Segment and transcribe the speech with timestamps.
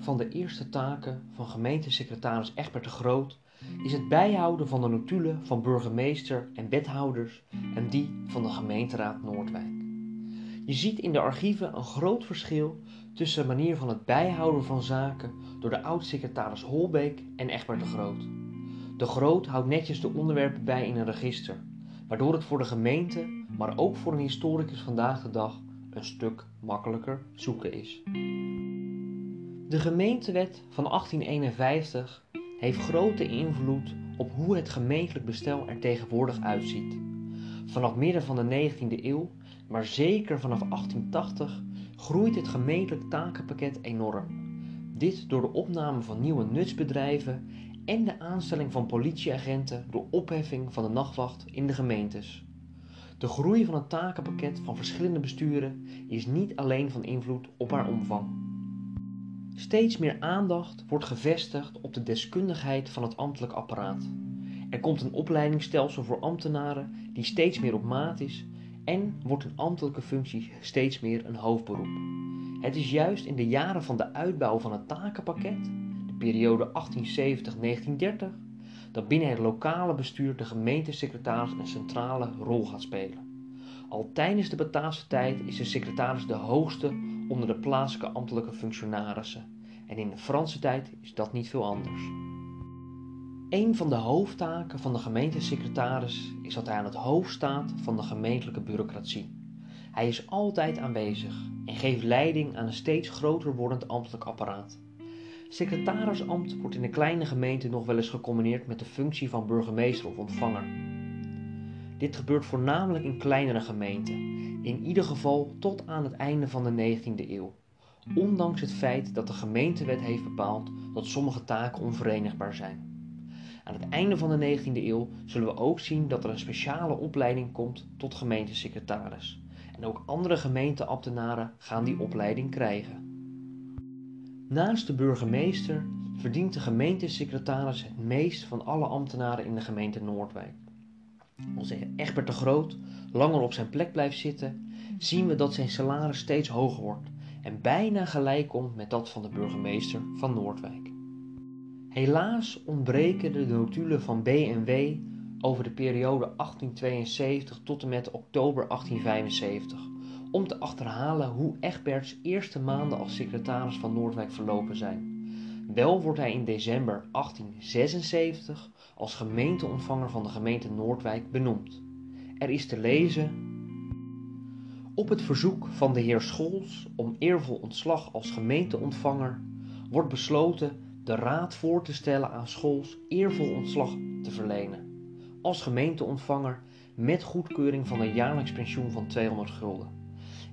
[0.00, 3.38] van de eerste taken van gemeentesecretaris Egbert de Groot
[3.82, 7.42] is het bijhouden van de notulen van burgemeester en wethouders
[7.74, 9.78] en die van de gemeenteraad Noordwijk.
[10.66, 12.80] Je ziet in de archieven een groot verschil
[13.14, 17.86] tussen de manier van het bijhouden van zaken door de oud-secretaris Holbeek en Egbert de
[17.86, 18.28] Groot.
[18.96, 21.56] De Groot houdt netjes de onderwerpen bij in een register,
[22.08, 26.44] waardoor het voor de gemeente, maar ook voor een historicus vandaag de dag, een stuk
[26.60, 28.02] makkelijker zoeken is.
[29.70, 32.24] De gemeentewet van 1851
[32.58, 36.98] heeft grote invloed op hoe het gemeentelijk bestel er tegenwoordig uitziet.
[37.66, 39.30] Vanaf midden van de 19e eeuw,
[39.68, 41.62] maar zeker vanaf 1880,
[41.96, 44.26] groeit het gemeentelijk takenpakket enorm.
[44.96, 47.48] Dit door de opname van nieuwe nutsbedrijven
[47.84, 52.44] en de aanstelling van politieagenten door opheffing van de nachtwacht in de gemeentes.
[53.18, 57.88] De groei van het takenpakket van verschillende besturen is niet alleen van invloed op haar
[57.88, 58.39] omvang.
[59.60, 64.08] Steeds meer aandacht wordt gevestigd op de deskundigheid van het ambtelijk apparaat.
[64.70, 68.46] Er komt een opleidingsstelsel voor ambtenaren die steeds meer op maat is
[68.84, 71.88] en wordt een ambtelijke functie steeds meer een hoofdberoep.
[72.60, 75.64] Het is juist in de jaren van de uitbouw van het takenpakket,
[76.06, 76.70] de periode
[78.22, 78.26] 1870-1930,
[78.92, 83.52] dat binnen het lokale bestuur de gemeentesecretaris een centrale rol gaat spelen.
[83.88, 89.44] Al tijdens de Bataafse tijd is de secretaris de hoogste onder de plaatselijke ambtelijke functionarissen
[89.86, 92.02] en in de Franse tijd is dat niet veel anders.
[93.48, 97.96] Een van de hoofdtaken van de gemeentesecretaris is dat hij aan het hoofd staat van
[97.96, 99.38] de gemeentelijke bureaucratie.
[99.92, 104.80] Hij is altijd aanwezig en geeft leiding aan een steeds groter wordend ambtelijk apparaat.
[105.48, 110.08] Secretarisambt wordt in een kleine gemeente nog wel eens gecombineerd met de functie van burgemeester
[110.08, 110.89] of ontvanger.
[112.00, 114.14] Dit gebeurt voornamelijk in kleinere gemeenten,
[114.62, 117.54] in ieder geval tot aan het einde van de 19e eeuw,
[118.14, 122.88] ondanks het feit dat de gemeentewet heeft bepaald dat sommige taken onverenigbaar zijn.
[123.64, 126.96] Aan het einde van de 19e eeuw zullen we ook zien dat er een speciale
[126.96, 129.42] opleiding komt tot gemeentesecretaris.
[129.76, 133.08] En ook andere gemeenteambtenaren gaan die opleiding krijgen.
[134.48, 135.86] Naast de burgemeester
[136.16, 140.54] verdient de gemeentesecretaris het meest van alle ambtenaren in de gemeente Noordwijk.
[141.56, 142.78] Als Egbert de Groot
[143.12, 147.08] langer op zijn plek blijft zitten, zien we dat zijn salaris steeds hoger wordt
[147.42, 150.90] en bijna gelijk komt met dat van de burgemeester van Noordwijk.
[151.88, 154.70] Helaas ontbreken de notulen van B&W
[155.40, 159.88] over de periode 1872 tot en met oktober 1875
[160.30, 165.19] om te achterhalen hoe Egberts eerste maanden als secretaris van Noordwijk verlopen zijn.
[165.74, 171.82] Wel wordt hij in december 1876 als gemeenteontvanger van de gemeente Noordwijk benoemd.
[172.38, 173.48] Er is te lezen
[174.94, 179.40] op het verzoek van de heer Scholz om eervol ontslag als gemeenteontvanger
[179.90, 183.90] wordt besloten de raad voor te stellen aan Scholz eervol ontslag
[184.22, 184.88] te verlenen.
[185.42, 186.62] Als gemeenteontvanger
[186.94, 189.88] met goedkeuring van een jaarlijks pensioen van 200 gulden.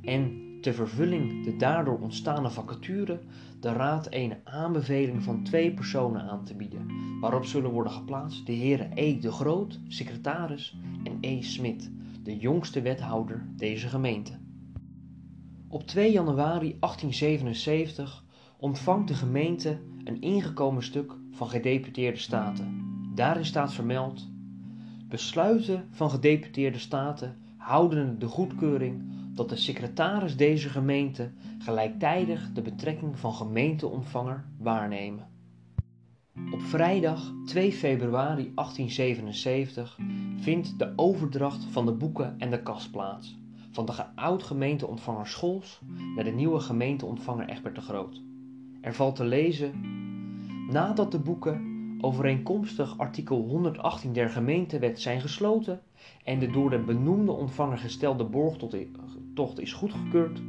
[0.01, 3.19] En ter vervulling de daardoor ontstane vacature
[3.59, 6.88] de raad een aanbeveling van twee personen aan te bieden,
[7.19, 9.19] waarop zullen worden geplaatst de heren E.
[9.19, 11.41] de Groot, secretaris, en E.
[11.41, 11.91] Smit,
[12.23, 14.31] de jongste wethouder deze gemeente.
[15.67, 18.23] Op 2 januari 1877
[18.57, 22.84] ontvangt de gemeente een ingekomen stuk van gedeputeerde staten.
[23.16, 24.28] Daarin staat vermeld:
[25.09, 33.20] Besluiten van gedeputeerde staten houden de goedkeuring dat de secretaris deze gemeente gelijktijdig de betrekking
[33.20, 35.28] van gemeenteontvanger waarnemen.
[36.52, 39.97] Op vrijdag 2 februari 1877
[40.40, 43.38] vindt de overdracht van de boeken en de kas plaats
[43.72, 45.80] van de oud-gemeenteontvanger Scholz
[46.16, 48.22] naar de nieuwe gemeenteontvanger Egbert de Groot.
[48.81, 49.74] Er valt te lezen:
[50.70, 55.81] Nadat de boeken overeenkomstig artikel 118 der gemeentewet zijn gesloten
[56.24, 60.41] en de door de benoemde ontvanger gestelde borgtocht is goedgekeurd,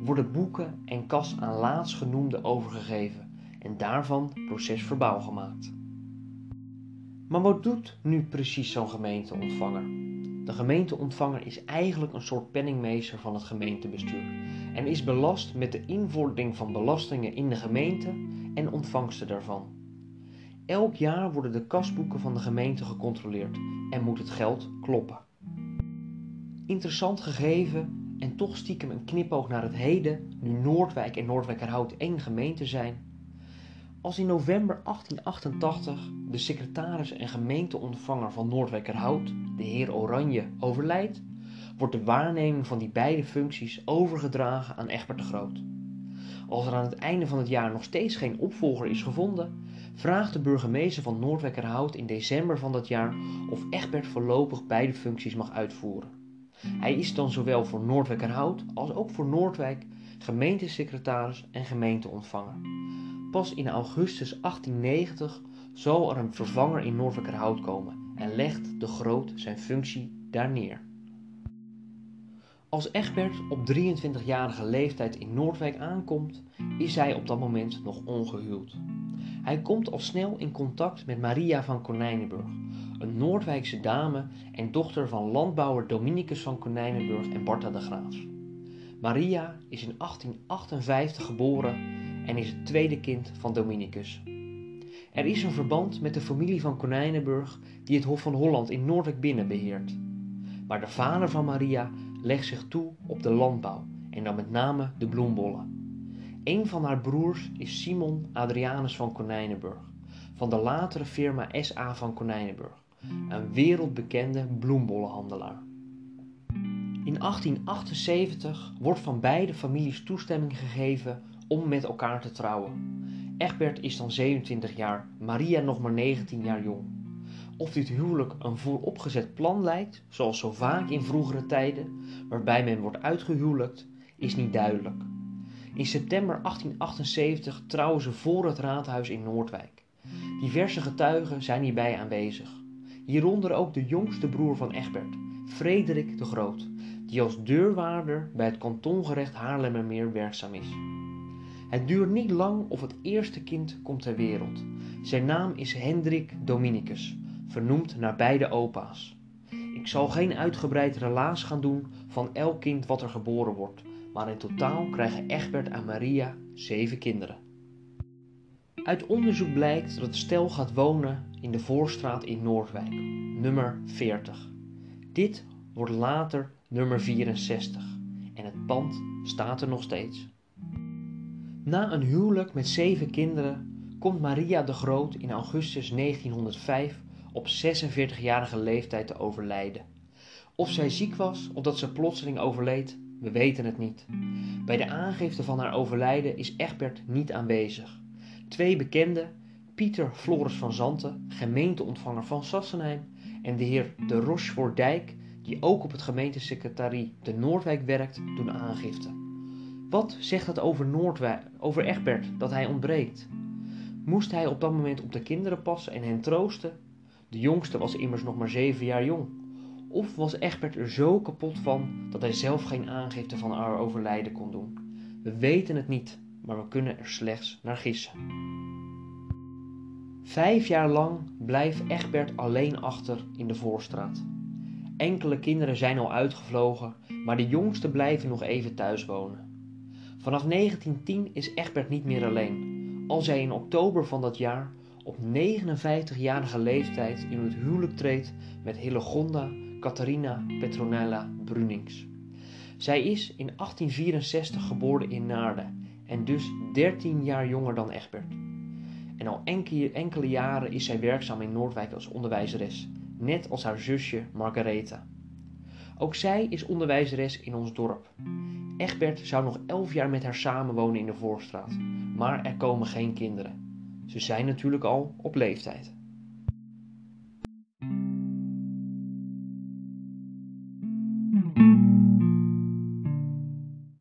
[0.00, 5.72] worden boeken en kas aan laatstgenoemde overgegeven en daarvan procesverbaal gemaakt.
[7.28, 9.82] Maar wat doet nu precies zo'n gemeenteontvanger?
[10.44, 14.22] De gemeenteontvanger is eigenlijk een soort penningmeester van het gemeentebestuur
[14.74, 18.08] en is belast met de invordering van belastingen in de gemeente
[18.54, 19.73] en ontvangsten daarvan.
[20.66, 23.58] Elk jaar worden de kasboeken van de gemeente gecontroleerd
[23.90, 25.18] en moet het geld kloppen.
[26.66, 32.20] Interessant gegeven en toch stiekem een knipoog naar het heden, nu Noordwijk en Noordwijkerhout één
[32.20, 32.96] gemeente zijn.
[34.00, 41.22] Als in november 1888 de secretaris en gemeenteontvanger van Noordwijkerhout, de heer Oranje, overlijdt,
[41.76, 45.73] wordt de waarneming van die beide functies overgedragen aan Egbert de Groot.
[46.48, 49.64] Als er aan het einde van het jaar nog steeds geen opvolger is gevonden,
[49.94, 53.14] vraagt de burgemeester van Noordwijkerhout in december van dat jaar
[53.50, 56.08] of Egbert voorlopig beide functies mag uitvoeren.
[56.66, 59.86] Hij is dan zowel voor Noordwijkerhout als ook voor Noordwijk
[60.18, 62.54] gemeentesecretaris en gemeenteontvanger.
[63.30, 65.42] Pas in augustus 1890
[65.72, 70.80] zal er een vervanger in Noordwijkerhout komen en legt de Groot zijn functie daar neer.
[72.74, 76.42] Als Egbert op 23-jarige leeftijd in Noordwijk aankomt,
[76.78, 78.76] is hij op dat moment nog ongehuwd.
[79.42, 82.46] Hij komt al snel in contact met Maria van Konijnenburg,
[82.98, 88.16] een Noordwijkse dame en dochter van landbouwer Dominicus van Konijnenburg en Bartha de Graaf.
[89.00, 91.76] Maria is in 1858 geboren
[92.26, 94.22] en is het tweede kind van Dominicus.
[95.12, 98.84] Er is een verband met de familie van Konijnenburg die het Hof van Holland in
[98.84, 99.96] Noordwijk binnen beheert.
[100.66, 101.90] Maar de vader van Maria
[102.24, 105.72] legt zich toe op de landbouw en dan met name de bloembollen.
[106.44, 109.90] Een van haar broers is Simon Adrianus van Konijnenburg,
[110.34, 112.84] van de latere firma SA van Konijnenburg,
[113.28, 115.62] een wereldbekende bloembollenhandelaar.
[117.04, 122.72] In 1878 wordt van beide families toestemming gegeven om met elkaar te trouwen.
[123.38, 126.93] Egbert is dan 27 jaar, Maria nog maar 19 jaar jong.
[127.56, 132.80] Of dit huwelijk een vooropgezet plan lijkt, zoals zo vaak in vroegere tijden, waarbij men
[132.80, 133.86] wordt uitgehuwelijkt,
[134.16, 135.02] is niet duidelijk.
[135.74, 139.84] In september 1878 trouwen ze voor het raadhuis in Noordwijk.
[140.40, 142.50] Diverse getuigen zijn hierbij aanwezig.
[143.06, 145.16] Hieronder ook de jongste broer van Egbert,
[145.46, 146.68] Frederik de Groot,
[147.06, 150.68] die als deurwaarder bij het kantongerecht Haarlemmermeer werkzaam is.
[151.70, 154.64] Het duurt niet lang of het eerste kind komt ter wereld.
[155.02, 157.16] Zijn naam is Hendrik Dominicus,
[157.48, 159.16] vernoemd naar beide opa's.
[159.74, 163.82] Ik zal geen uitgebreid relaas gaan doen van elk kind wat er geboren wordt,
[164.12, 167.36] maar in totaal krijgen Egbert en Maria zeven kinderen.
[168.84, 172.90] Uit onderzoek blijkt dat het stel gaat wonen in de Voorstraat in Noordwijk,
[173.40, 174.50] nummer 40.
[175.12, 177.82] Dit wordt later nummer 64
[178.34, 180.28] en het pand staat er nog steeds.
[181.64, 187.02] Na een huwelijk met zeven kinderen komt Maria de Groot in augustus 1905
[187.34, 189.84] op 46-jarige leeftijd te overlijden.
[190.54, 194.06] Of zij ziek was of dat ze plotseling overleed, we weten het niet.
[194.64, 198.00] Bij de aangifte van haar overlijden is Egbert niet aanwezig.
[198.48, 199.32] Twee bekenden,
[199.74, 203.00] Pieter Floris van Zanten, gemeenteontvanger van Sassenheim,
[203.42, 209.22] en de heer de Rochefort-Dijk, die ook op het gemeentesecretarie de Noordwijk werkt, doen aangifte.
[209.90, 213.28] Wat zegt dat over Noordwijk, over Egbert, dat hij ontbreekt?
[214.04, 216.78] Moest hij op dat moment op de kinderen passen en hen troosten?
[217.34, 219.28] De jongste was immers nog maar zeven jaar jong.
[219.88, 224.32] Of was Egbert er zo kapot van dat hij zelf geen aangifte van haar overlijden
[224.32, 224.78] kon doen?
[225.22, 228.12] We weten het niet, maar we kunnen er slechts naar gissen.
[230.22, 234.24] Vijf jaar lang blijft Egbert alleen achter in de voorstraat.
[234.96, 236.94] Enkele kinderen zijn al uitgevlogen,
[237.24, 239.48] maar de jongsten blijven nog even thuis wonen.
[240.18, 244.72] Vanaf 1910 is Egbert niet meer alleen, als hij in oktober van dat jaar
[245.04, 252.06] op 59-jarige leeftijd in het huwelijk treedt met Hillegonda Catharina Petronella Brunings.
[252.76, 258.32] Zij is in 1864 geboren in Naarden en dus 13 jaar jonger dan Egbert.
[259.16, 259.40] En al
[259.92, 265.06] enkele, jaren is zij werkzaam in Noordwijk als onderwijzeres, net als haar zusje Margaretha.
[265.98, 268.10] Ook zij is onderwijzeres in ons dorp.
[268.76, 271.76] Egbert zou nog 11 jaar met haar samenwonen in de Voorstraat,
[272.16, 273.73] maar er komen geen kinderen.
[274.06, 275.93] Ze zijn natuurlijk al op leeftijd.